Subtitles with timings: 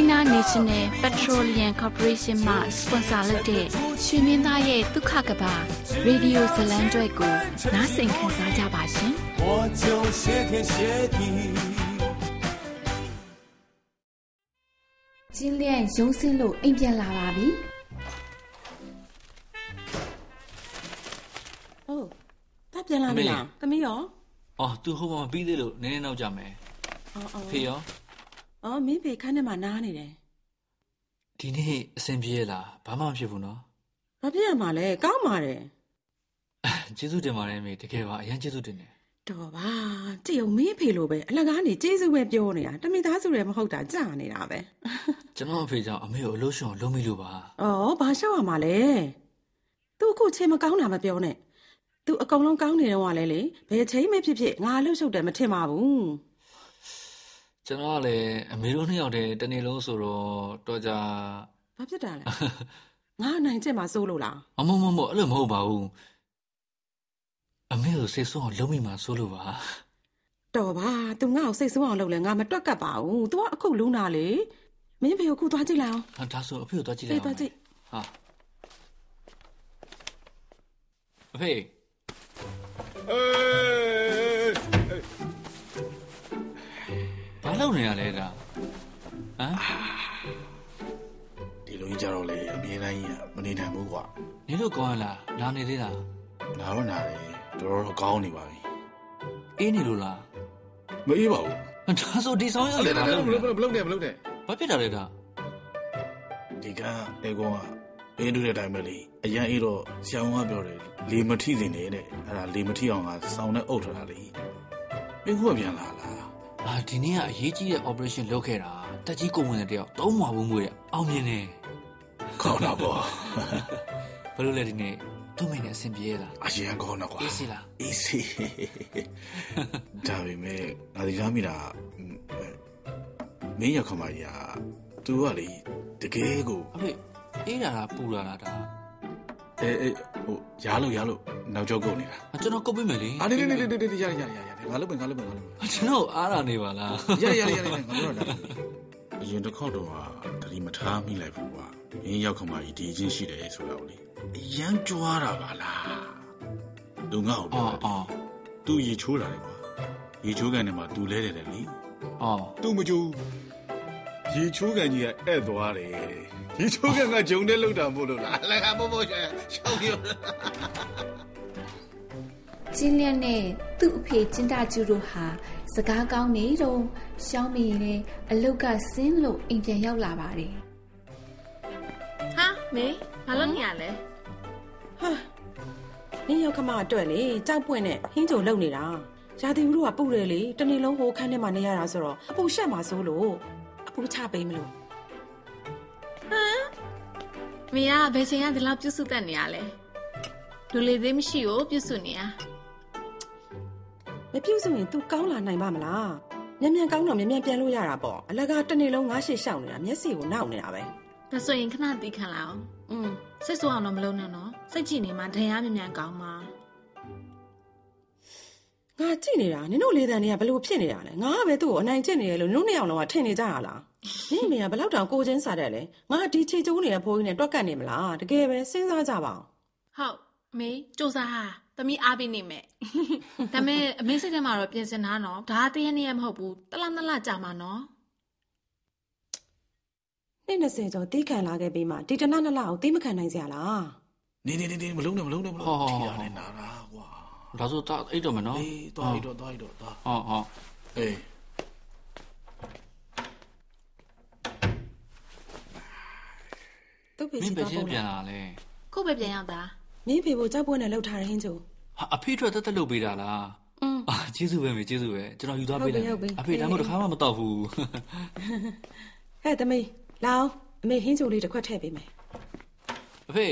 [0.00, 3.64] China National Petroleum Corporation မှ sponsor လုပ်တဲ့
[4.04, 5.54] ရွှေမင်းသားရဲ့ဒုက္ခကဘာ
[6.06, 7.34] ရေဒီယိုဇလံကျွဲကို
[7.74, 9.12] နားဆင်ခံစားကြပါရှင်။
[9.44, 9.48] 我
[9.82, 9.84] 就
[10.20, 10.74] 谢天谢
[11.16, 11.18] 地
[15.36, 17.46] ကျင်းလျက်ရုံးစင်းလို့အိမ်ပြန်လာပါပြီ။
[21.86, 22.06] ဟုတ်။
[22.72, 23.98] တပ်ပြန်လာပြီလား။သမီးရော။
[24.60, 26.52] အော် तू ဟိုမှာပြီးသေးလို့နည်းနည်းနောက်ကြမယ်။
[27.14, 27.78] အော်အော်။ဖေရော။
[28.65, 30.11] အော်မင်းဖေခန်းထဲမှာနားနေတယ်။
[31.39, 33.59] ဒီနေ့အဆင်ပြေလား။ဘာမှမဖြစ်ဘူးနော်။
[34.21, 35.61] ဘာဖြစ်ရမှာလဲ။ကောင်းပါတယ်။
[36.97, 38.91] ကျေးဇူးတင်ပါတယ်မေတကယ်ပါအရင်ကျေးဇူးတင်တယ်
[39.29, 39.69] တော်ပါ
[40.25, 44.59] ကြည့်အောင်မင်းဖေလိုပဲအလကားနေကျေးဇူးပဲပြောနေတာတမိသားစုရဲမဟုတ်တာကြာနေတာပဲ
[45.37, 47.65] ကျွန်တော်အဖေကြောင့်အမေကိုအလို့ရှုံလုံးမိလို့ပါဩ
[47.99, 48.77] ဘာရှောက်ရမှာလဲ
[49.99, 51.35] သူအခုချိန်မကောင်းတာမပြောနဲ့
[52.05, 56.05] သူအကုန်လုံးကောင်းနေတော့ကလည်းလေဘယ်ချိန်မှဖြစ်ဖြစ်ငါအလို့ရှုပ်တယ်မထင်ပါဘူး
[57.71, 60.25] ကျွန်တော်ကလည်းအမေတို့နှစ်ယောက်တည်းတနေ့လုံးဆိုတော့
[60.67, 60.89] တော့ကြ
[61.77, 62.23] ဘာဖြစ်တာလဲ
[63.21, 65.87] ငါနိုင်ချက်မှာစိုးလို့လားအမမမအဲ့လိုမဟုတ်ပါဘူး
[67.73, 69.43] အမေကိုစိတ်ဆိုးအောင်လုပ်မိမှာဆိုလို့ပါ
[70.55, 70.89] တော်ပါ
[71.19, 74.27] तू ငါ့ကိုစိတ်ဆိုးအောင်လုပ်လဲငါမတွက်ကပ်ပါဘူး तू ကအခုလူနာလေ
[75.01, 77.51] မင်းဖေကိုခုသွားကြည့်လိုက်အောင်ဟာဒါဆိုအဖေကိုသွားကြည့်လိုက်အောင်သွားကြည့်
[77.91, 78.01] ဟာ
[81.35, 81.51] အဖေ
[83.11, 83.70] အေး
[87.61, 88.27] လုပ်နေရလဲဒါ
[89.37, 89.55] ဟမ်
[91.65, 94.03] ဒီလိုကြီးကြတော့လေအမြဲတမ်းကြီးမနေနိုင်ဘူးကွာ
[94.47, 95.95] နေလို့ကောင်းလားလာနေသေးလား
[96.59, 97.17] လာတော့နာတယ်
[97.59, 98.57] တော်တော်ကောင်းနေပါပြီ
[99.59, 100.19] အေးနေလို့လား
[101.07, 101.55] မအေးပါဘူး
[101.99, 104.13] ဒါဆိုဒီဆောင်ရလေဘာလုပ်မလုပ်နဲ့မလုပ်နဲ့
[104.47, 105.03] ဘာဖြစ်တာလဲဒါ
[106.63, 106.81] ဒီက
[107.23, 107.57] အဲကောင်က
[108.19, 110.79] အင်းတို့တဲ့အတိုင်းပဲလေအရန်အေးတော့ဆရာဝန်ကပြောတယ်
[111.11, 114.19] လေမထိစင်နေတဲ့အဲ့ဒါလေမထိအောင်ကစောင်းနဲ့အုပ်ထားတာလေ
[115.25, 116.10] မင်းကပြန်လာလား
[116.67, 118.71] အာဒီနေ့ကအရေးကြီးတဲ့ operation လုပ်ခဲ့တာ
[119.05, 121.39] တက်ကြီးကိုဝင်တဲ့တယောက်သုံးမှာဘူးမွေးအောင်မြင်နေ
[122.41, 123.01] ကောင်းတာပေါ့
[124.35, 124.93] ဘယ်လိုလဲဒီနေ့
[125.37, 128.19] သူ့မိနဲ့အဆင်ပြေရလားအရင်ကောင်းတော့ကွာအေးစီလားအေးစီ
[130.07, 130.63] ဒါပေမဲ့
[130.95, 131.55] ငါဒီကားမိတာ
[133.59, 134.39] မင်းရောက်ခမကြီးက
[135.05, 135.47] तू ကလေ
[136.01, 136.89] တကယ်ကိုအဖေ
[137.47, 138.51] အေးတာလားပူတာလားဒါ
[139.61, 139.89] အဲအဲ
[140.25, 141.19] ဟိုရားလို့ရားလို့
[141.53, 144.37] နောက်ကျောက်ကုန်နေတာကျွန်တော်ကုတ်ပေးမယ်လေအာနေနေနေနေနေရရရရ
[144.71, 148.27] ငါလုပ်မယ်ငါလုပ်မယ်ငါလုပ်မယ်ကျွန်တော်အားရနေပါလားရရရရငါတို့တော့
[149.21, 149.87] အရင်တစ်ခေါက်တော့
[150.41, 151.65] တတိမထားမိလိုက်ဘူးကွာ
[152.03, 153.95] မင်းရောက်ခမကြီးဒီချင်းရှိတယ်ဆိုတော့လေ
[154.55, 155.85] ရမ်းကြွားတာပါလား
[157.11, 158.05] သူငါ့ကိုပြောတယ်
[158.65, 159.55] သူရေချိုးတာလေကွာ
[160.25, 161.61] ရေချိုးကန်ထဲမှာသူလဲတယ်လေ
[162.21, 163.07] အော်သူမကြိုး
[164.35, 165.95] ရေချိုးကန်ကြီးကဧည့်သွားတယ်
[166.61, 169.97] ရေချိုးကန်ကဂျုံနဲ့လောက်တာမို့လို့လားလက်ကဘောဘောရှောင်းပြော
[172.77, 173.43] ကျင်းလျက်နဲ့
[173.79, 175.25] သူ့အဖေကျင်းတကျူတို့ဟာ
[175.75, 176.81] စကားကောင်းနေတော့
[177.27, 177.99] ရှောင်းမီနဲ့
[178.31, 180.53] အလုတ်ကဆင်းလို့အိမ်ပြန်ရောက်လာပါတယ်
[182.35, 182.87] ဟာမေ
[183.27, 183.89] ဘာလို့ညလဲ
[184.99, 185.09] ဟာ
[186.27, 188.85] နင်းရောက်ခမအတွက်လေကြောက်ပွင့်နဲ့ဟင်းကြိုလုံနေတာ
[189.41, 193.29] ရာသီဥတုကပူတယ်လေတနေ့လုံးဟိုခန်းထဲမှာနေရတာဆိုတော့အပူရှက်မှာစိုးလို့
[193.87, 194.80] အပူချပေးမလို့ဟမ်
[197.74, 199.62] မင်းကဘယ်ချိန်ကဒီလောက်ပြုစုတတ်နေရလဲ
[200.72, 202.20] လူလေသေးမရှိကိုပြုစုနေရ
[204.32, 206.10] မပြုစုရင် तू ကောင်းလာနိုင်ပါမလား
[206.60, 210.82] မြန်မြန်ကောင်းတော့မြန်မြန်ပြန်လို့ရတာပေါ့အလကားတနေ့လုံးငါးရှစ်ရှောက်နေတာမျက်စိကိုနောက်နေတာပဲ
[211.30, 213.08] ဒါဆိုရင်ခဏတီးခံလာအောင်อืม
[213.44, 216.30] စိတ်ဆိုးအောင်တော့မလုပ်နဲ့နော်စိတ်ကြည်နေမှဒဏ်ရာမြန်မြန်ကောင်းမှာ ာ
[219.01, 223.79] ငါကြည့်နေတာနင်တို့လေတန်တွေကဘလို့ဖြစ်နေတာလဲငါကပဲသူ့ကိုအနိုင်ကျင့်နေရလို့နင်တို့နှစ်ယောက်လုံးကထင်နေကြရလား
[224.31, 225.81] နင့်အမေကဘလောက်တောင်ကိုချင်းစားတယ်လဲ
[226.11, 229.33] ငါဒီချေကျိုးနေတဲ့ဖိုးကြီးနဲ့တွက်ကတ်နေမလားတကယ်ပဲစဉ်းစားကြပါ
[229.97, 230.17] အောင်ဟုတ်
[230.53, 231.43] အမေစူးစားဟာ
[231.77, 232.63] သမီးအားပေးနေမယ်
[233.53, 237.81] ဒါပေမဲ့အမေစိတ်ထဲမှာတော့ပြင်စင်တာနော်ဒါတရက်နေ့ရမဟုတ်ဘူးတလားနလားကြာမှာနော်
[240.47, 243.83] နှစ်20ကျော်တီးခံလာခဲ့ပြီးမှဒီတနက်နှစ်လအောင်တီးမခံနိုင်စရာလား
[244.47, 247.07] နေနေနေနေမလုံးနဲ့မလုံးနဲ့မလုံးနဲ့ထိတာနဲ့နာတာကွာ
[247.59, 250.45] ဒါဆိုတော့အိတ်တော့မယ်နော်အေးသွားပြီးတော့သွားပြီးတော့သွားဟုတ်ဟုတ်
[250.97, 251.15] အေး
[257.17, 258.39] သူ့ဖေမစီင်းပဲတော့ချင်းပုံပြန်လာလာလဲ
[258.93, 259.61] ခုပဲပြန်ရောက်တာ
[260.07, 261.55] မင်းဖေဖို့ကြောက်ပွဲနဲ့လှုပ်ထားတဲ့ဟင်းချို
[261.97, 263.45] ဟာအဖေအတွက်တက်တက်လုပ်ပေးတာလား
[263.81, 267.57] อืมအာကျေးဇူးပဲမေကျေးဇူးပဲကျွန်တော်ယူသွားပေးလိုက်ဟုတ်ပြီဟုတ်ပြီအဖေဒါမှမဟုတ်တစ်ခါမှမတော့ဘူး
[269.43, 269.85] ဟဲ့သမီး
[270.25, 270.49] လာအောင်
[270.83, 272.07] အမေဟင်းချိုလေးတစ်ခွက်ထည့်ပေးမယ်
[273.29, 273.47] အဖေ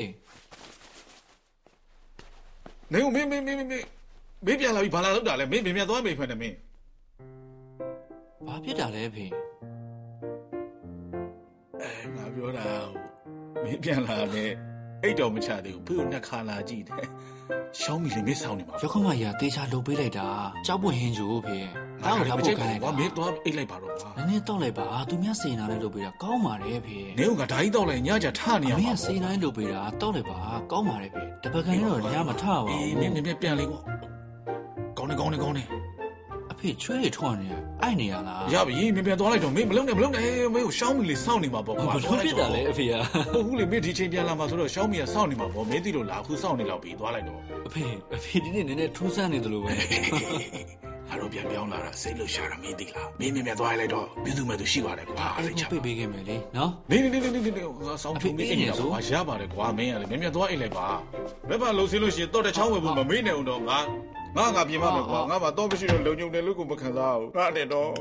[2.94, 6.56] နေဦးမင်းမင်းမင်းမင်းမင်းပြန်လာပြီဘာလာလောက်တာလဲမင်းပြန်ပြန်သွားမေးဖွင့်တယ်မင်း
[8.46, 9.26] ဘာဖြစ်တာလဲအဖေ
[11.82, 12.68] အဲငါပြောတာ
[13.64, 14.52] မင်းပြန်လာတယ်
[15.04, 17.06] အိတ်တော်မချသေးဘူးဖေကိုနှစ်ခါလာကြည့်တယ်
[17.80, 20.28] ရှောင်းမီလေးမင်းဆောင်နေပါရောက်ခမကြီးကတေချာလုပ်ပေးလိုက်တာ
[20.66, 21.58] ကြောက်ပွင့်ဟင်းချိုအဖေ
[22.04, 30.38] ဒါကိုထားဖို့ခိုင်းလိုက်ကွာတာမင်းသွားအိတ်လိုက်ပါတော့ကွာနည်းနည်းတောက်လိုက်ပါသူများစေနာလေးလုပ်ပေးတာကောင်းပါတယ်အဖေနေဦးကဓာကြီးတော့လိုက်ညကြထနေရမမှာင်းကစေနာလေးလုပ်ပေးတာတောက်လိုက်ပါ
[30.72, 33.80] ကောင်းပါတယ်အဖေတပတ်ကန်တော့ညမထပါဘူးအေးမင်းမင်းပြန်လေကွာ
[34.98, 35.99] ကောင်းနေကောင်းနေကောင်းနေအ
[36.60, 37.48] ဖေချွေးထွန်းနေ
[37.82, 40.24] အိုက်နေရလားရပြီမင်းပြန်သွားလိုက်တော့မင်းမလုံးနဲ့မလုံးနဲ့
[40.54, 42.94] မင်းကိုရှောင်းမီလေးစောင့်နေမှာပေါ့ကွာဘာလို့ဖြစ်တာလဲအဖေက
[43.34, 47.84] ဟုတ်ဘူးလေမင်းဒီချိန်ပြန်လာမှာဆိုတော့ရှောင်းမီကစောင့်နေမှာပေါ့မင်းသိလို့လာခုစောင့်နေလောက်ပြီသွားလိုက်တော့အဖေ
[48.16, 49.70] အဖေဒီနေ့နည်းနည်းထူးဆန်းနေတယ်လို့ပဲ
[51.10, 60.88] ဟာတော့ပြန်ပြောင်းလာတာစိတ်လို့ရှာတာမင်းသိလားမင်းမင်းပြန်သွားလိုက်တော့ပြည်သူမဲ့သူရှိပါတယ်ကွာအဲ့အဲ့ဒါချာပြပေးခဲ့မယ်လေနော်နေနေနေနေနေငါစောင်းထုံးမင်းအိမ်နေတာကွာရပါတယ်ကွာမင်းရတယ်မင်းမြန်သွားအိတ်လိုက်ပါ
[61.50, 63.78] ဘယ်မှာလှုပ်ဆင်းလို့ရှိရင်တော့တချောင်းဝယ်ဖို့မမေးနဲ့အောင်တော့ငါ
[64.38, 67.92] ငါငါပြင်ပါမယ်ကွာငါမှတော့မရှိတော့လုံုံတယ်လို့ကိုမခံစားဘူးငါနဲ့တော့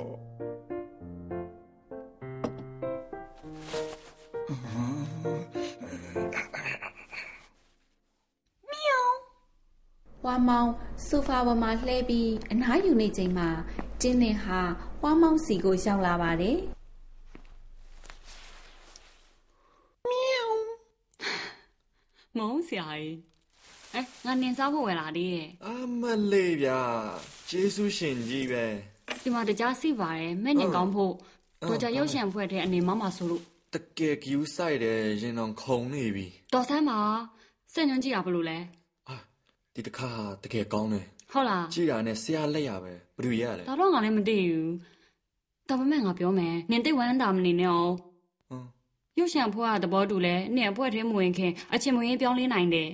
[10.27, 10.71] ဝါမောင်
[11.09, 13.49] ဆိုဖာပေါ်မှာလှဲပြီးအနားယူနေချိန်မှာ
[14.01, 14.61] ကျင်းနေဟာ
[15.03, 16.59] ဝါမောင်စီကိုရောက်လာပါတယ်
[22.39, 23.38] မုံဆရာကြီး
[23.95, 25.69] အဲငါနင်စားဖို့ဝယ်လာသေးတယ်အ
[26.01, 26.03] မ
[26.33, 26.81] လေးဗျာ
[27.49, 28.65] ကျေးဇူးရှင်ကြီးပဲ
[29.23, 31.13] ဒီမှာတကြားစိပါတယ်မဲ့နင်ကောင်းဖို့
[31.69, 33.43] တော့ကြရုပ်ရှင်ဖွဲ့တဲ့အနေမမဆိုလို့
[33.75, 36.99] တကယ်ကျူးဆိုင်တယ်ရင်တော်ခုံနေပြီတော်ဆန်းပါ
[37.75, 38.59] စက်ညွန့်ကြည့်ရဘလို့လဲ
[39.09, 39.17] အာ
[39.75, 40.11] ဒီတစ်ခါ
[40.45, 44.73] တကယ်ကောင်းတယ်ဟုတ်လားကြည်တာနဲ့ဆရာလက်ရပဲဘယ်လိုရလဲဒါတော့ငါလည်းမသိဘူး
[45.69, 47.95] ဒါပေမဲ့ငါပြောမယ်နင်တိတ်ဝမ်းတာမနေနဲ့အောင်
[48.49, 48.65] ဟမ်
[49.19, 52.89] ရုပ်ရှင်ဖွဲ့ကသဘောတူလဲနင်အဖွဲထဲမဝင်ခင်အချင်းမွေးပြောင်းလဲနိုင်တယ်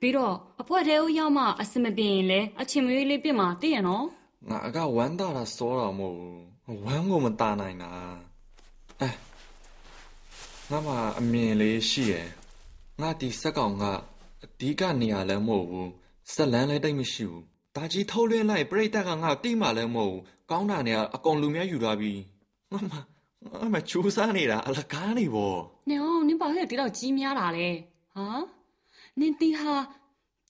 [0.00, 4.04] ပြီးတော့အဖွဲထဲကိုရောက်မှအစမပြေရင်လဲအချင်းမွေးလေးပြစ်မှာသိရနော်
[4.48, 6.16] ငါအကဝမ်းတာတာစောတာမဟုတ်
[6.64, 7.90] ဘူးဝမ်းကိုမတာနိုင်တာ
[9.00, 9.10] အဲ
[10.70, 12.28] ငါမှအမြင်လေးရှိရယ်
[13.00, 13.84] ငါဒီစက်ကောင်က
[14.44, 15.90] အဓိကနေရာလည်းမဟုတ်ဘူး
[16.32, 17.42] စက်လန်းလည်းတိတ်မရှိဘူး
[17.76, 22.12] ဒါကြီးထုတ်လွှင့်လိုက်ပြိတ္တကငါတိမှလည်းမဟုတ်ဘူးကောင်းတာနေကအကောင်လူများယူသွားပြီ
[22.72, 22.96] ငါမှ
[23.60, 25.58] ငါမှချူစားနေတာအလကားနေပေါ့
[25.88, 27.68] နင်အောင်နင်ပါလေဒီတော့ကြီးများတာလေ
[28.14, 28.26] ဟာ
[29.20, 29.74] နင်တီဟာ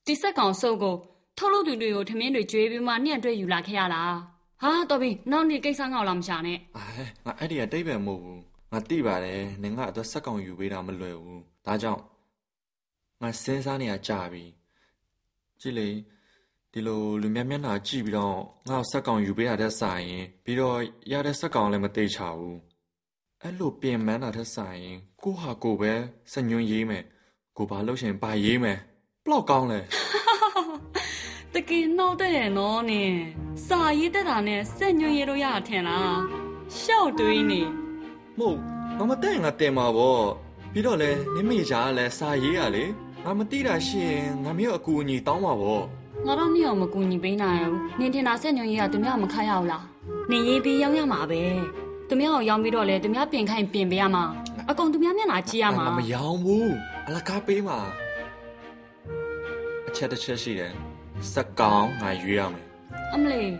[0.06, 0.96] ဒီဆက်ကောင်စုပ်ကို
[1.38, 4.02] ထုတ်လို့တူတွေကို ထမင်းတွေကျွေးပြီးမှနင့်အတွက်ယူလာခဲ့ရတာ
[4.62, 8.40] ဟာ တော်ပြီ နောက်နေ့ ကိစ္စငေါ့လာမရှာနဲ့အဲငါအဲ့ဒီကတိတ်ပဲမဟုတ်ဘူး
[8.72, 12.02] ငါတိပါတယ် နင်က အတော့စက်ကောင်ယူပေးတာမလွယ်ဘူး ဒါကြောင့်
[13.22, 14.44] ငါစဉ်းစားနေရကြပြီ
[15.60, 15.88] ကြည့်လေ
[16.72, 18.36] ဒီလို လူများမျက်နှာကြည့်ပြီးတော့
[18.68, 20.78] ငါ့ကို စက်ကောင်ယူပေးတာတဲ့ဆိုင်ရင် ပြီးတော့
[21.12, 22.58] ရတဲ့စက်ကောင်လည်း မသိချဘူး
[23.42, 25.92] အဲ့လိုပြင်ပန်းတာတဲ့ဆိုင်ရင် ကိုဟာကိုပဲ
[26.32, 27.04] စညွန်းရေးမယ်
[27.58, 28.78] ကိုဘာလို့ရှရင်ဘာရေးမယ်
[29.24, 29.80] ဘလောက်ကောင်းလဲ
[31.54, 33.12] တကယ်နောက်တဲ့ရဲ့နော်နင်
[33.66, 36.16] စာရေးတက်တာနဲ့စက်ညွှန်ရလို့ရထင်လား
[36.78, 37.62] ရှောက်တွေးနေ
[38.38, 38.58] မဟုတ်
[38.98, 40.18] ငါမတဲ့ငါတင်ပါဗော
[40.72, 42.84] ပြီးတော့လဲနင်မေချာကလည်းစာရေးရလေ
[43.24, 45.80] ငါမတိတာရှိရင်ငါမျိုးအကူအညီတောင်းပါဗော
[46.26, 49.84] ငါတော့နင့်အောင်မကူညီပေးနိုင်ဘူးနင်ထင်တာစက်ညွှန်ရေးကသူများမခတ်ရဘူးလား
[50.30, 51.42] နင်ရေးပြီးရောင်းရမှာပဲ
[52.08, 54.24] သူများကိုရောင်းပြီးတော့လဲသူများပြင်ခိုင်းပြင်ပေးရမှာ
[54.70, 56.70] အကုန်သူများမျက်နှာကြည့်ရမှာငါမရောင်းဘူး
[57.08, 57.78] အလကားပေးမှာ
[59.88, 60.72] အချက်တစ်ချက်ရှိတယ်
[61.32, 62.64] စက်ကောင်ငါရွေးရမယ်
[63.14, 63.50] အမလေး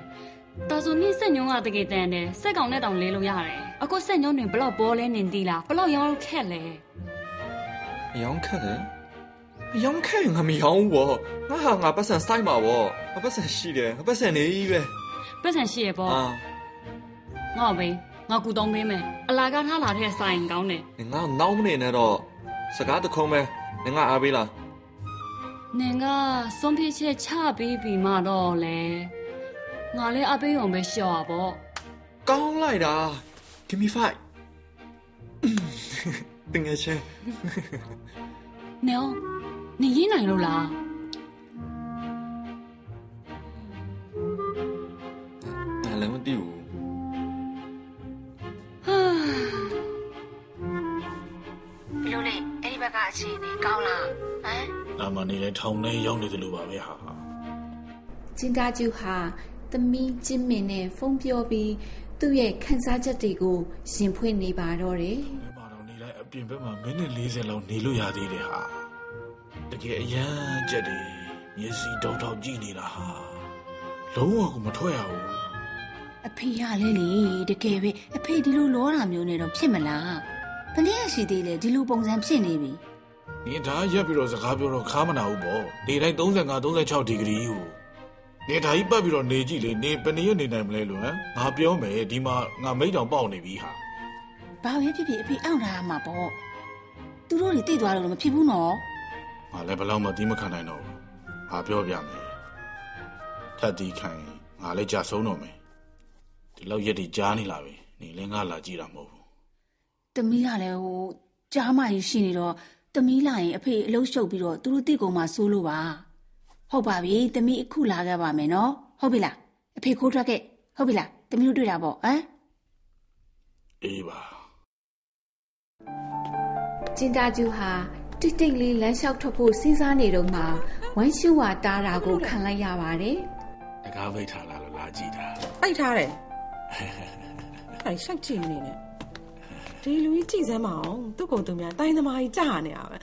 [0.70, 6.62] ဒါဆိုနေ့စက်ညုံးကတကယ်တန်တယ်စက်ကောင်နဲ့တောင်လေးလို့ရတယ်အခုစက်ညုံးတွင်ဘလောက်ပေါ်လဲနေသီးလားဘလောက်ရောင်းလို့ခက်လဲ
[8.14, 8.80] အယောင်ခက်တယ်
[9.74, 11.10] အယောင်ခက်ရင်ငါမရောင်းဘူးဗော
[11.50, 12.82] ငါဟာငါပတ်စံစိုက်မှာဗော
[13.14, 14.80] ငါပတ်စံရှိတယ်ငါပတ်စံနေကြီးပဲ
[15.42, 16.24] ပတ်စံရှိရပေါ့အာ
[17.58, 17.94] ငါ့ဘေး
[18.30, 22.16] ငါကူတောင်းပေးမယ်အလာကားထားလာတဲ့ဆိုင်ကောင်းတယ်နင်ငါနောက်မနေနဲ့တော့
[22.76, 23.40] စကားတခုံးပဲ
[23.84, 24.48] နင်ငါအားပေးလား
[25.78, 26.04] နင်က
[26.58, 28.80] စွန်ဖြည့်ချက်ချပေးပြီးမှတော့လေ
[29.96, 31.52] ငါလည်းအပေးရုံပဲရှော့ရပေါ့
[32.28, 32.94] ကောင်းလိုက်တာ
[33.68, 34.16] give me five
[36.52, 37.02] တင်ငယ်ချင်း
[38.86, 39.12] နေအောင်
[39.80, 40.64] နေရင်းနိုင်လို့လား
[45.84, 46.65] ဒါလည်းမသိဘူး
[53.16, 54.06] အဲ့ဒီဘက်ကအခြေအနေကောင်းလား
[54.44, 54.64] ဟမ်
[54.98, 56.94] နာမနေလဲထောင်ထဲရောက်နေတယ်လို့ပါပဲဟာ
[58.38, 59.14] ကျင်းသားကျူဟာ
[59.70, 61.72] သမီးကျင်းမင်နဲ့ဖုန်းပြောပြီး
[62.20, 63.58] သူ့ရဲ့ခန်းစားချက်တွေကို
[63.92, 68.62] ရင်ဖွင့်နေပါတော့တယ်ဒီမှာတော့နေလိုက်အပြင်ဘက်မှာမိနစ်40လောက်နေလို့ရသေးတယ်ဟာ
[69.70, 70.34] တကယ်အရန်
[70.70, 71.06] ကြက်တယ်
[71.58, 73.08] မျက်စိတောက်တောက်ကြည့်နေတာဟာ
[74.14, 75.24] လုံးဝကိုမထွက်ရဘူး
[76.28, 77.08] အဖေရလဲလေ
[77.50, 80.16] တကယ်ပဲအဖေဒီလိုလောတာမျိုးနဲ့တော့ဖြစ်မလား
[80.74, 82.72] ဘယ်နည်းရရှိသေးလဲဒီလိုပုံစံဖြစ်နေပြီ
[83.46, 87.62] နင်ဒါရက်ပြီးတော့စကားပြောတော့ခါမနာဘူးပေါ့နေတိုင်း35 36ဒီဂရီကို
[88.48, 93.70] နေဒါကြီးပတ်ပြီးတော့နေကြည့်လေနေဘယ်နည်းနေနိုင်မလဲလို့ဟမ်ငါပြောမယ်ဒီမှာငါမိတ်တောင်ပေါက်နေပြီဟာ
[94.64, 96.28] ဘာပဲဖြစ်ဖြစ်အဖေအောင့်ထားမှာပေါ့
[97.28, 98.72] သူတို့တွေတိတ်သွားလို့တော့မဖြစ်ဘူးနော်
[99.52, 100.96] ငါလည်းဘယ်လောက်မှတီးမခံနိုင်တော့ဘူး
[101.50, 102.24] ငါပြောပြမယ်
[103.58, 105.54] ထပ်တီးခံရင်ငါလည်းကြာဆုံးတော့မယ်
[106.56, 109.24] ဒီလောက်ရက်တွေကြားနေလာပြီနေလည်းငါလာကြည့်တာမဟုတ်ဘူး
[110.16, 111.00] တမီးကလည်းဟို
[111.54, 112.54] ကြားမကြီးရှိနေတော့
[112.96, 115.78] တမီးလာရင်အဖေအလုံးရှုပ်ပြီးတော့သူတို့တိတ်ကုန်မှစိုးလို့ပါ
[116.70, 119.36] ဟုတ်ပါပြီတမီးအခုလာခဲ့ပါမယ်နော်ဟုတ်ပြီလား
[119.78, 120.40] အဖေခိုးထွက်ခဲ့
[120.76, 122.20] ဟုတ်ပြီလားတမီးတို့တွေ့တာပေါ့ဟမ်
[123.84, 124.20] အေးပါ
[126.96, 127.70] ကျင်းသားကျူဟာ
[128.20, 130.42] တိတ်တိတ်လေးလမ်းလျှောက်ထွက်ဖို့စဉ်းစားနေတော့မှ
[130.96, 133.18] ဝမ်းရှူဝါတားတာကိုခံလိုက်ရပါတယ်
[133.84, 135.26] တကားပိတ်ထားလာလို့လာကြည့်တာ
[135.62, 136.10] အိတ်ထားတယ်
[137.84, 138.85] အဲ့ရှောက်ကြည့်နေနဲ့
[139.86, 142.98] ဒီလူကြီးကြည့်စမ်းမအောင်သူ့ကိုယ်သူများတိုင်းသမားကြီးကြာနေရပဲ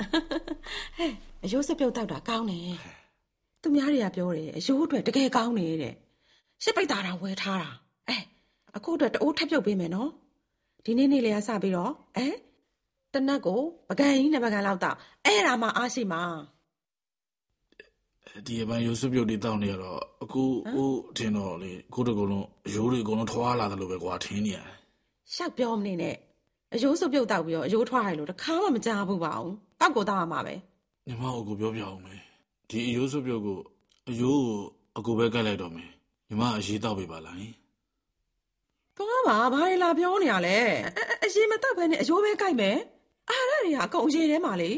[0.97, 1.11] ဟဲ့
[1.43, 2.77] အယိုးစပြုတ်တောက်တာကောင်းတယ်
[3.61, 5.93] သူများတွေကပြောတယ်အယိုးအတွက်တကယ်ကောင်းနေတဲ့
[6.63, 7.69] ရှစ်ပိတ်တာတောင်ဝယ်ထားတာ
[8.07, 8.17] အဲ
[8.75, 10.09] အခုအတွက်တအိုးထပ်ပြုတ်ပေးမယ်နော်
[10.85, 12.27] ဒီနေ့နေ့လေးကစပြီးတော့အဲ
[13.13, 13.59] တနက်ကို
[13.89, 16.21] ပကံကြီးနဲ့ပကံလောက်တော့အဲ့ဒါမှအားရှိမှာ
[18.45, 24.75] ဒီအပိုင်းရုပ်စွပ်ပြုတ်တွေတောင်းနေရတော့အခုဟိုထင်တော့လေကိုတကူလုံးရိုးတွေအကုန်လုံးထွားလာတယ်လို့ပဲကွာထင်းနေရတယ်
[25.33, 26.15] ရှောက်ပြောမနေနဲ့
[26.75, 30.53] အယိုးစပြုတ်တောက်ပြီးတော့အယိုးထွားရလို့တခါမှမကြားဘူးပါအောင်တောက်ကိုတောက်ရမှာပဲ
[31.07, 32.19] ညီမအကူပြောပြအောင်မယ်
[32.69, 33.57] ဒီအယိုးစွပ်ပြုတ်ကို
[34.09, 34.57] အယိုးကို
[34.97, 35.89] အကူပဲကတ်လိုက်တော့မယ်
[36.27, 37.53] ညီမအရေးတောက်ပေးပါလားဟင်
[38.97, 40.57] သွားပါဘာလဲလာပြောနေရလဲ
[40.97, 42.77] အအအရေးမတောက်ပဲနဲ့အယိုးပဲကြိုက်မယ်
[43.29, 44.71] အားရတွေကအကုန်အရေးထဲမှာလေ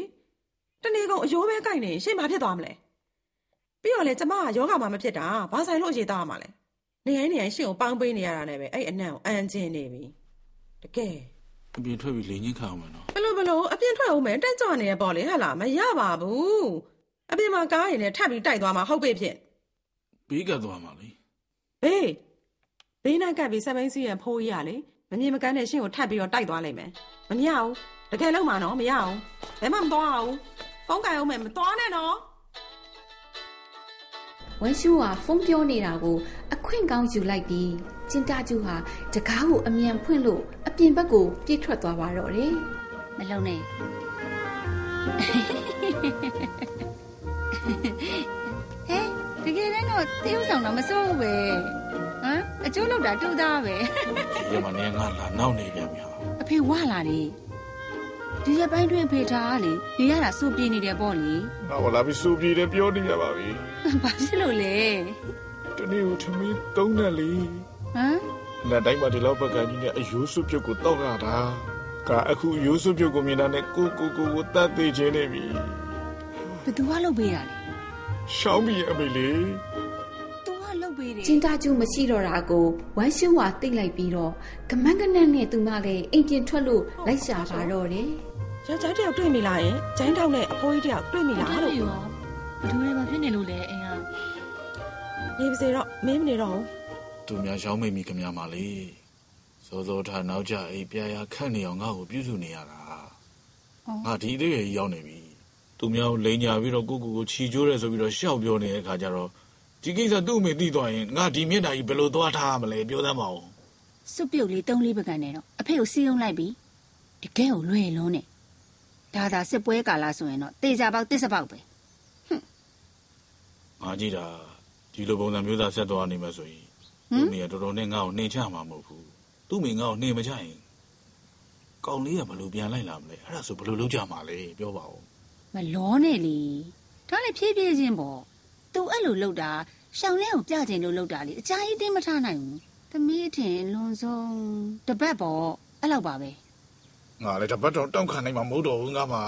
[0.82, 2.72] တနေ့ကုန်အယိုးပဲကြိုက်နေရင်ရှေ့မှာဖြစ်သွားမလဲ
[3.82, 6.48] ပြီးတော့လေကျမကယောဂမှာမဖြစ်တာဘာဆိုင်လို့အရေးတောက်ရမှာလဲ
[7.06, 10.02] နေရင်နေရင်ရှေ့ကိုပေါင်းပေးနေရတာနဲ့ပဲအဲ့အနံ့ကိုအန်ကျင်နေပြီ
[10.82, 11.16] တကယ်
[11.76, 16.68] အပြင်ထွက်ပြီးလေညင်းခါအောင်မယ်နော်ဘလို့ဘလို့အပြင်ထွက်အောင်မယ်တက်ကြွနေရပေါ့လေဟဟလားမရပါဘူး
[17.30, 19.36] အပြင်မှာကားရင်လည်းထပ်ပြီးတိုက်သွားမှာဟုတ်ပြီဖြစ်
[20.28, 21.08] ပြီးကတ်သွားမှာလေ
[21.82, 22.08] ဘေး
[23.04, 24.76] ဘေးနဲ့ကပ်ပြီးစက်ဘိန်းစီးရန်ဖိုးကြီးရလေ
[25.10, 26.90] မမြင်မကန်းနဲ့ရှင်းကိုထပ်ပြီးတော့တိုက်သွားလိမ့်မယ်
[27.28, 27.70] မမြအောင်
[28.10, 29.14] တကယ်လုံးမှာနော်မရအောင်
[29.60, 30.32] ဘယ်မှမသွားအောင်
[30.86, 32.14] ဖုန်းကင်အောင်မယ်မသွားနဲ့နော်
[34.62, 36.16] ဝမ်းရှူဟာဖုန်းပြောနေတာကို
[36.54, 37.70] အခွင့်ကောင်းယူလိုက်ပြီး
[38.10, 38.74] ကျင်းသားကျူဟာ
[39.14, 42.54] တကားကိုအမြန်ဖွင့်လို့အပြင်ဘက်ကိုပြေးထွက်သွားပါတော့တယ်
[43.18, 48.98] မလုံနဲ့ဟဲ
[49.44, 51.34] တကယ်တမ်းတော့တေးဥဆောင်တော့မစိုးဘူးပဲ
[52.22, 53.76] ဟမ်အကျိုးလောက်တာတူသားပဲ
[54.50, 56.08] ဒီမှာနေငါလာနောက်နေပြန်ပြီဟာ
[56.42, 57.26] အဖေဝလာတယ်
[58.44, 61.32] ဒီရက်ပိုင်းတွင်အဖေထားကလေနေရတာစိုးပြေးနေတယ်ပေါ့လေ
[61.70, 63.48] ငါလာပြီးစူပြေတယ်ပြောနေရပါပြီ
[64.02, 64.76] ဘာဖြစ်လို့လဲ
[65.76, 67.30] တနေ့ကိုထမင်းသုံးနဲ့လေ
[67.96, 68.18] ဟမ်
[68.70, 71.36] လက်တိုင်းမှာဒီလောက်ပကံကြီးနဲ့အယိုးစွပ်ပြုတ်ကိုတောက်ရတာ
[72.08, 75.44] ကအခုအယိုးစွပ်ပြုတ်ကိုမြင်တာနဲ့ကိုကိုကိုကိုတတ်သေးခြင်းနေပြီ
[76.64, 77.54] ဘသူကလုတ်ပေးတာလဲ
[78.36, 79.44] ရှောင်းပြီအမေလေး
[80.46, 82.66] သူကလုတ်ပေးတယ်ကျင်းသားကျူမရှိတော့တာကို
[82.98, 84.32] ဝမ်းရှူဟာသိလိုက်ပြီးတော့
[84.70, 88.08] ကမန်းကနန်းနဲ့သူမလည်းအိမ်ပြင်ထွက်လို့လိုက်ရှာပါတော့တယ်
[88.66, 91.96] ယောက်ျားတစ်ယောက်တွေ့မိလားယင်ကျန်းတောက်နဲ့အဖိုးကြီးတစ်ယောက်တွေ့မိလားလို့ရော
[92.60, 93.86] ဘသူတွေမဖြစ်နေလို့လဲအင်းက
[95.38, 96.75] နေပါစေတော့မင်းမနေတော့ဘူး
[97.28, 98.66] သူများရှောင်းမိမိခမများပါလေ
[99.66, 102.78] စောစောထားနောက်ကြအိပ်ပြားရခတ်နေအောင်ငါ့ကိုပြုစုနေရတာ
[104.04, 105.18] ငါဒီအသေးကြီးရောက်နေပြီ
[105.78, 109.28] သူများကိုလိန်ညာပြီးတော့ကိုကိုကိုခြီကျိုးရဲဆိုပြီးတော့ရှောက်ပြောနေတဲ့အခါကျတော့
[109.82, 113.42] ဒီကိစ္စသူ့အမေသိသွားရင်ငါဒီမြင့်တာကြီးဘယ်လိုသွားထားရမလဲပြောသမ်းပါဦး
[114.14, 116.46] စွပ်ပြုတ်လေး၃လေးပကံနဲ့တော့အဖေကိုစီးအောင်လိုက်ပြီ
[117.22, 118.24] တကယ်ကိုလွယ်လုံးနဲ့
[119.14, 121.58] ဒါသာစစ်ပွဲကာလဆိုရင်တော့တေချာပေါက်တစ်စပေါက်ပဲ
[123.82, 124.24] ငါကြည့်တာ
[124.92, 126.64] ဒီလိုပုံစံမျိုးသားဆက်သွားနေမှဆိုရင်
[127.12, 129.06] သူ့မိကတော်တော်နဲ့ငါ့ကိုနှင်ချမှာမဟုတ်ဘူး
[129.48, 130.56] သူ့မိငါ့ကိုနှင်မချရင်
[131.86, 135.00] ကောင်းလေးကဘယ်လိုပြန်လိုက်လာမလဲအဲ့ဒါဆိုဘယ်လိုလုပ်ကြမှာလဲပြောပါဦး
[135.54, 136.38] မလောနဲ့လေ
[137.08, 138.18] ဒါလည်းဖြည်းဖြည်းချင်းပေါ့
[138.74, 139.50] သူအဲ့လိုလုပ်တာ
[139.98, 142.58] ရှောင်းလဲကိုပြကျင်လို့လောက်တာလေအကြာကြီးတင်းမထားနိုင်ဘူး
[142.90, 144.34] သမီးအထင်လွန်ဆုံး
[144.88, 145.44] တပတ်ပေါ့
[145.80, 146.30] အဲ့လောက်ပါပဲ
[147.22, 149.20] ငါလည်းတပတ်တော့တောက်ခံနိုင်မှာမဟုတ်တော့ဘူးငါမှ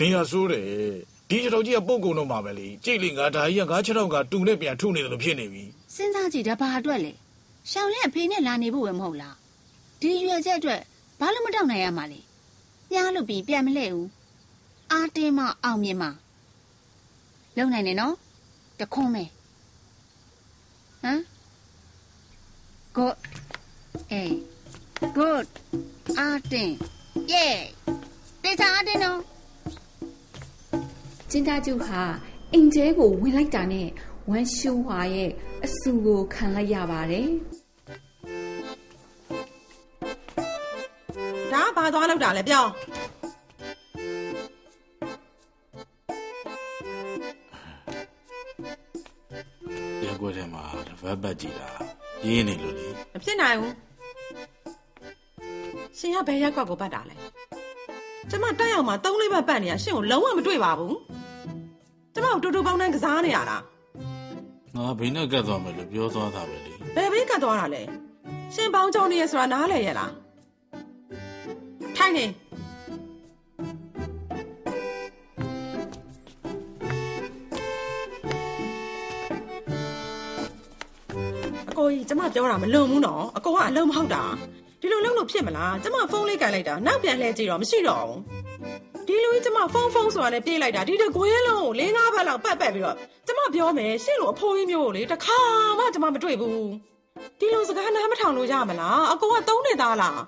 [0.00, 0.66] နေရဆိုးတယ်
[1.28, 5.64] ဒီခြေတော်ကြီးကပုတ်ကုန်တော့မှာပဲလေကြိတ်လေငါဒါကြီးကငါခြေတော်ကတူနဲ့ပြန်ထုနေတယ်လို့ဖြစ်နေပြီ
[5.94, 7.12] စဉ်းစားကြည့်ဒါဘာအတွက်လဲ
[7.70, 9.36] ရှောင်းလဲအဖေနဲ့လာနေဖို့ပဲမဟုတ်လား
[10.00, 10.80] ဒီရွယ်ချက်အတွက်
[11.20, 12.20] ဘာလို့မတောက်နိုင်ရမှာလဲ
[12.92, 14.08] ညားလို့ပြီးပြန်မလဲဘူး
[14.92, 16.04] အားတင်းမအောင်မြင်မ
[17.56, 18.14] လုံနိုင်နေနော်
[18.78, 19.24] တခွန်းမဲ
[21.02, 21.20] ဟမ်
[22.96, 23.16] good
[24.12, 24.32] အေး
[25.16, 25.46] good
[26.18, 26.74] အားတင်း
[27.32, 27.58] yeah
[28.42, 29.20] တေချာအားတင်းနော်
[31.30, 32.00] ကျင်းသားကျုဟာ
[32.52, 33.88] အင်ကျဲကိုဝင်လိုက်တာနဲ့
[34.30, 35.30] ဝမ်ရှူဟွာရဲ့
[35.64, 37.28] အဆူကိုခံလိုက်ရပါတယ်
[41.52, 42.64] ဒါကဘာသွားလောက်တာလဲပြော
[50.04, 51.68] ရက်ကွက်ထဲမှာတပတ်ပတ်ကြည့်တာ
[52.26, 53.74] ရင်းနေလို့လေမဖြစ်နိုင်ဘူး
[55.98, 57.16] ရှင်ကဘယ်ရက်ကွက်ကိုပတ်တာလဲ
[58.30, 60.96] ကျမတက်ရောက်မှာ၃လေးပတ်ပတ်နေရရှင်ကိုလုံးဝမတွေ့ပါဘူး
[62.14, 63.58] ကျမကိုတူတူပေါင်းတိုင်းကစားနေရတာ
[64.76, 67.82] ငါဘိနဲ့ကတ်သွားမယ်လို့ပြောသွားတာပဲလေဘယ်ဘေးကတ်သွားတာလဲ
[68.54, 70.12] ရှင်ပေါင်းကြောင်းနေရဆိုတာနားလဲရလား
[71.96, 72.24] ထိုင်နေ
[81.70, 84.22] အကိုကြီးကျမပြောတာမလွန်ဘူးနော်အကိုကအလုံးမဟုတ်တာ
[84.80, 88.18] ဒီလိုလုံးလို့ဖြစ်မလားကျမဖုန်းလေးကန်လိုက်တာနောက်ပြန်လှည့်ကြည့်တော့မရှိတော့ဘူး
[89.08, 92.96] ဒီလိုကြီးကျမဖုန်းဖုန်းဆိုတာနဲ့ပြေးလိုက်တာဒီတကွင်းလုံးကို၄၅ဘက်လောက်ပတ်ပတ်ပြီးတော့
[93.26, 95.40] ကျမပြောမယ်ရှင့်လိုအဖိုးကြီးမျိုးကိုလေတစ်ခါ
[95.78, 96.68] မှကျမမတွေ့ဘူး
[97.38, 100.20] ဒီလိုစကားနားမထောင်လို့ရမလားအကိုကသုံးနေသားလား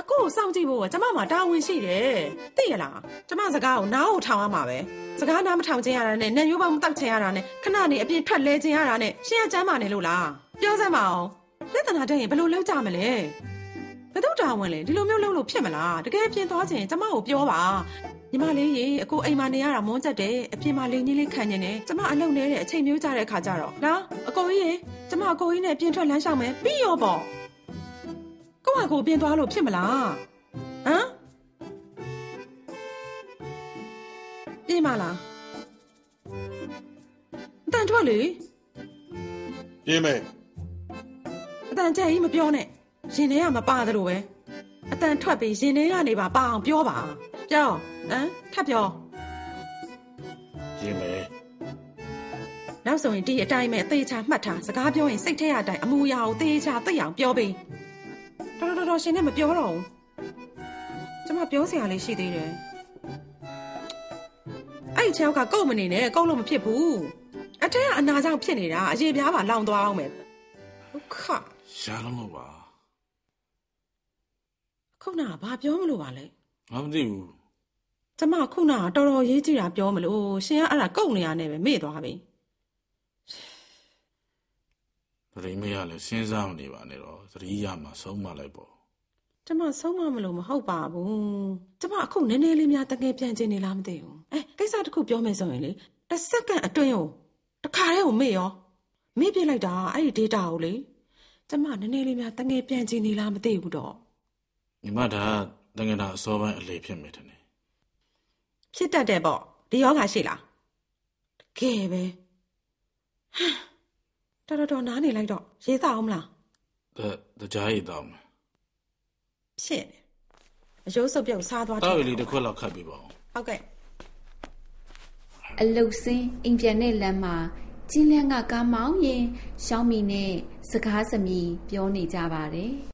[0.00, 2.14] အကိုကိုစောင့်ကြည့်ဖို့ကကျမမှာတာဝန်ရှိတယ်
[2.56, 2.98] သိရလား
[3.28, 4.78] ကျမစကားကိုနားကိုထောင်ရမှာပဲ
[5.20, 10.28] စကားနားမထောင်ခြင်းရတာနဲ့နံရိုးပေါင်းမတောက်ခြင်းရတာနဲ့ခဏနေအပြင်ထွက်လဲခြင်းရတာနဲ့ရှင်းရချမ်းပါနေလို့လား
[10.60, 11.26] ပြောစမ်းပါအောင်
[11.74, 13.08] လက်တနာတဲ့ရင်ဘယ်လိုလုပ်ကြမလဲ
[14.14, 17.60] ဘယ်တော့တာဝန်လဲဒီလိုမျိုးလုပ်လို့ဖြစ်မလားတကယ်ပြင်သွားခြင်းကျမကိုပြောပါ
[18.30, 24.72] ညီမလေးရေအကိုအိမ်မှာနေရတာမွန်းချက်တယ်အပြင်မှာလိန်ကြီးလေးခံနေတယ်ကျမအလုပ်နေတဲ့အချိန်မျိုးကြတဲ့ခါကျတော့နော်အကိုကြီးရေ
[25.10, 27.20] ကျမအကိုကြီးနဲ့ပြင်ထွက်လမ်းလျှောက်မယ်ပြီးရောပေါ့
[28.64, 30.08] ကိုကကိုပြင်သွားလို့ဖြစ်မလား
[30.86, 31.06] ဟမ်
[34.66, 35.16] ပြင်မလား
[37.66, 38.18] အတန်ထွက်လေ
[39.86, 40.20] ပြင်းမယ်
[41.70, 42.66] အတန်ကြက်ကြီးမပြောနဲ့
[43.14, 44.16] ရင်ထဲကမပါတယ်လို့ပဲ
[44.92, 46.96] အတန်ထွက်ပြီးရင်ထဲကနေပါပါအောင်ပြောပါ
[47.50, 47.68] ပြော
[48.10, 48.84] ဟမ်ထပ်ပြော
[50.78, 51.22] ပြင်းမယ်
[52.86, 57.52] နောက်ဆိုရင်ဒီအတိုင်းပဲအသေးချာမှတ်ထားစကားပြောရင်စိတ်ထဲအတိုင်းအမူအရာကိုသေချာသိအောင်ပြောပေး
[58.58, 59.84] တော်တော်တော်ရှင်နဲ့မပြောတော့ဘူး
[61.26, 62.50] ကျမပြောစရာလေးရှိသေးတယ်
[64.96, 66.96] အဲ့ဒီချောက်ကကုတ်မနေနဲ့ကုတ်လို့မဖြစ်ဘူး
[67.64, 70.10] အထက်ကအနာကြောင့်ဖြစ်နေတာအရေးပြားပါလောင်သွားအောင်မယ်
[70.92, 71.16] ဒုက္ခ
[71.80, 72.46] ရှားလုံးလို့ပါ
[75.02, 76.24] ခုနကဘာပြောမလို့ပါလဲ
[76.72, 77.30] ငါမသိဘူး
[78.18, 82.12] ကျမခုနကတော်တော်ရေးကြည့်တာပြောမလို့ရှင်ကအဲ့ဒါကုတ်နေရနဲ့ပဲမေ့သွားပြီ
[85.32, 88.70] သတိမရလဲစဉ်းစားမနေပါနဲ့တော့သတိရမှာဆုံးမလိုက်ပေါ့
[89.46, 95.70] ကျမဆုံးမမလို့မဟုတ်ပါဘူးကျမအခုနည်းနည်းလေးများတကယ်ပြန်ကျင်နေလားမသိဘူးအဲကိစ္စတစ်ခုပြောမယ်ဆိုရင်လေ
[96.10, 97.06] တစ်စက္ကန့်အတွင်းကို
[97.62, 98.50] တစ်ခါတည်းကိုမေ့ရော
[99.18, 100.72] မေ့ပြစ်လိုက်တာအဲ့ဒီ data ကိုလေ
[101.48, 103.94] ကျမနည်းနည်းလေးများတကယ်ပြန်ကျင်နေလားမသိဘူးတော့
[104.82, 105.24] ညီမဒါ
[105.76, 107.36] ကတကယ်တော့အစောပိုင်းအလေဖြစ်မိတယ်နေ
[108.74, 109.40] ဖြစ်တတ်တယ်ပေါ့
[109.70, 110.40] ဒီယောဂရှိလား
[111.40, 112.02] တကယ်ပဲ
[113.36, 113.54] ဟမ်
[114.46, 116.26] တော်တော်တော်နားနေလိုက်တော့ရေးသားအောင်မလား
[116.98, 117.00] တ
[117.40, 118.22] တကြားရည်တော့မယ်
[119.64, 119.98] ဖြစ်နေ
[120.86, 123.60] အယိုးစုပ်ပြုတ်စားသွားတောက်ရည်တယ်လေးတစ်ခွက်လောက်ခတ်ပေးပါဦးဟုတ်ကဲ့
[125.60, 127.36] အလုတ်စင်းအိမ်ပြန်တဲ့လမ်းမှာ
[127.90, 129.24] ကျင်းလန်းကကားမောင်းရင်
[129.64, 130.32] ရှောင်းမီနဲ့
[130.70, 132.89] စကားစမြည်ပြောနေကြပါတယ်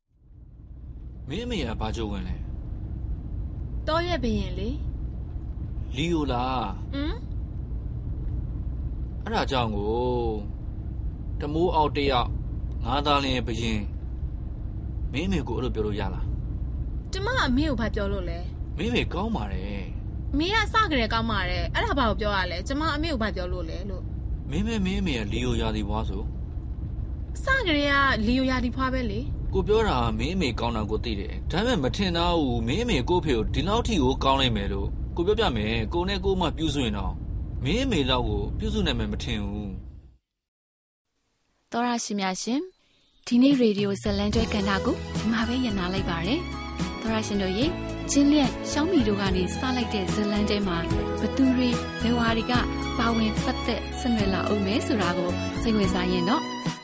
[1.28, 2.36] မင်းအမေကဘာကြိုးဝင်လဲ
[3.86, 4.68] တော့ရဲ့ဘရင်လေ
[5.96, 7.16] လီယိုလားဟမ်
[9.24, 9.96] အဲ့ဒါကြောင့်ကို
[11.40, 12.28] တမိုးအောက်တစ်ယောက်
[12.84, 13.80] ငါးသားလင်းရဲ့ဘရင်
[15.12, 16.24] မင်းအမေကိုအဲ့လိုပြောလို့ရလား
[17.12, 18.38] ကျမအမေကိုဘာပြောလို့လဲ
[18.76, 19.84] မင်းအမေကောင်းပါတယ်
[20.38, 24.02] မင်းကစကြတယ်ကောင်းပါတယ်အဲ့ဒါဘာကိုပြောရလဲကျမအမေကိုဘာပြောလို့လဲလို့
[24.50, 26.22] မင်းမဲမင်းအမေကလီယိုရာသီဘွားဆို
[27.44, 29.20] စကြတယ်ကလီယိုယာဒီဖွားပဲလေ
[29.58, 37.12] ကိုပြောတာမင်းအမေကောင်းတာကိုသိတယ်ဒါပေမဲ့မထင်တော့ဘူးမင်းအမေကိုဖေကိုဒီလောက်ထိကိုကောင်းနိုင်မယ်လို့ကိုပြောပြမယ်ကိုနဲ့ကိုမှပြုစုရင်တော့
[37.64, 39.72] မင်းအမေလောက်ကိုပြုစုနိုင်မယ်မထင်ဘူး
[41.72, 42.60] သောရရှင်များရှင်
[43.26, 46.40] ဒီနေ့ရေဒီယိုဇလန်ကျွဲကဏ္ဍကိုဒီမှာပဲညှနာလိုက်ပါရယ်
[47.00, 47.66] သောရရှင်တို့ရေ
[48.10, 50.78] ကျင်းလျက်ရှောင်းမီတို့ကနေစလိုက်တဲ့ဇလန်းတဲမှာ
[51.20, 51.70] ဘသူတွေ
[52.02, 52.52] ဘယ်ဝါတွေက
[52.98, 55.30] ပါဝင်ပတ်သက်ဆက်နွယ်လာအောင်မဲဆိုတာကို
[55.62, 56.55] စိတ်ဝင်စားရင်တော့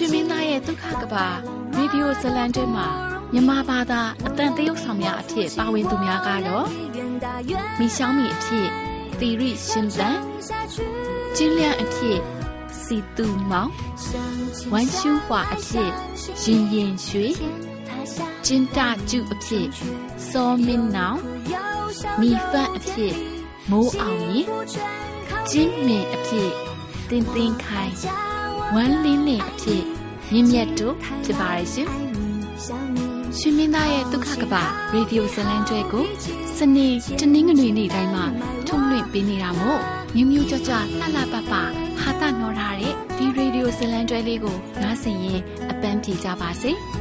[0.00, 1.26] ရှင်ရွှေမင်းသားရဲ့ဒုက္ခကဘာ
[1.76, 2.86] ရေဒီယိုဇလန်တဲမှာ
[3.32, 6.66] မြမဘာသာအတန်တရုတ်ဆောင်များအဖြစ်ပါဝင်သူများကတော့
[7.78, 8.68] မိရှောင်းမီအဖြစ်
[9.20, 10.16] သီရိရှင်သန်
[11.36, 12.18] ကျင်းလျန်အဖြစ်
[12.82, 13.70] စီတူမောင်
[14.72, 15.90] ဝမ်ရှူဟွာအဖြစ်
[16.42, 17.26] ရင်ရင်ရွှေ
[18.46, 18.78] ကျင်းတ
[19.10, 19.66] ကျုအဖြစ်
[20.30, 21.18] စောမင်းနောင်
[22.20, 23.14] မိဖတ်အဖြစ်
[23.70, 24.46] မိုးအောင်ရင်
[25.50, 26.50] ကျင်းမင်အဖြစ်
[27.08, 28.29] တင်းတင်းခိုင်
[28.74, 29.82] ဝမ်းလင်းလင်းအဖြစ်
[30.32, 31.88] မြင့်မြတ်တို့ဖြစ်ပါရဲ့ရှင်
[33.38, 34.54] ရှင်မင်းသားရဲ့ဒုက္ခကပ
[34.92, 36.06] ရေဒီယိုဇလံကျွဲကို
[36.56, 36.86] စနေ
[37.20, 38.24] တနင်္ဂနွေနေ့တိုင်းမှာ
[38.66, 39.80] ထုတ်လွှင့်ပေးနေတာမို့
[40.14, 46.72] မြူးမြူးကြွကြွလှလှပပဟာတာနော်ထားတဲ့ဒီရေဒီယိုဇလံကျွဲလေးကိုနားဆင်ရင်အပန်းပြေကြပါစေ။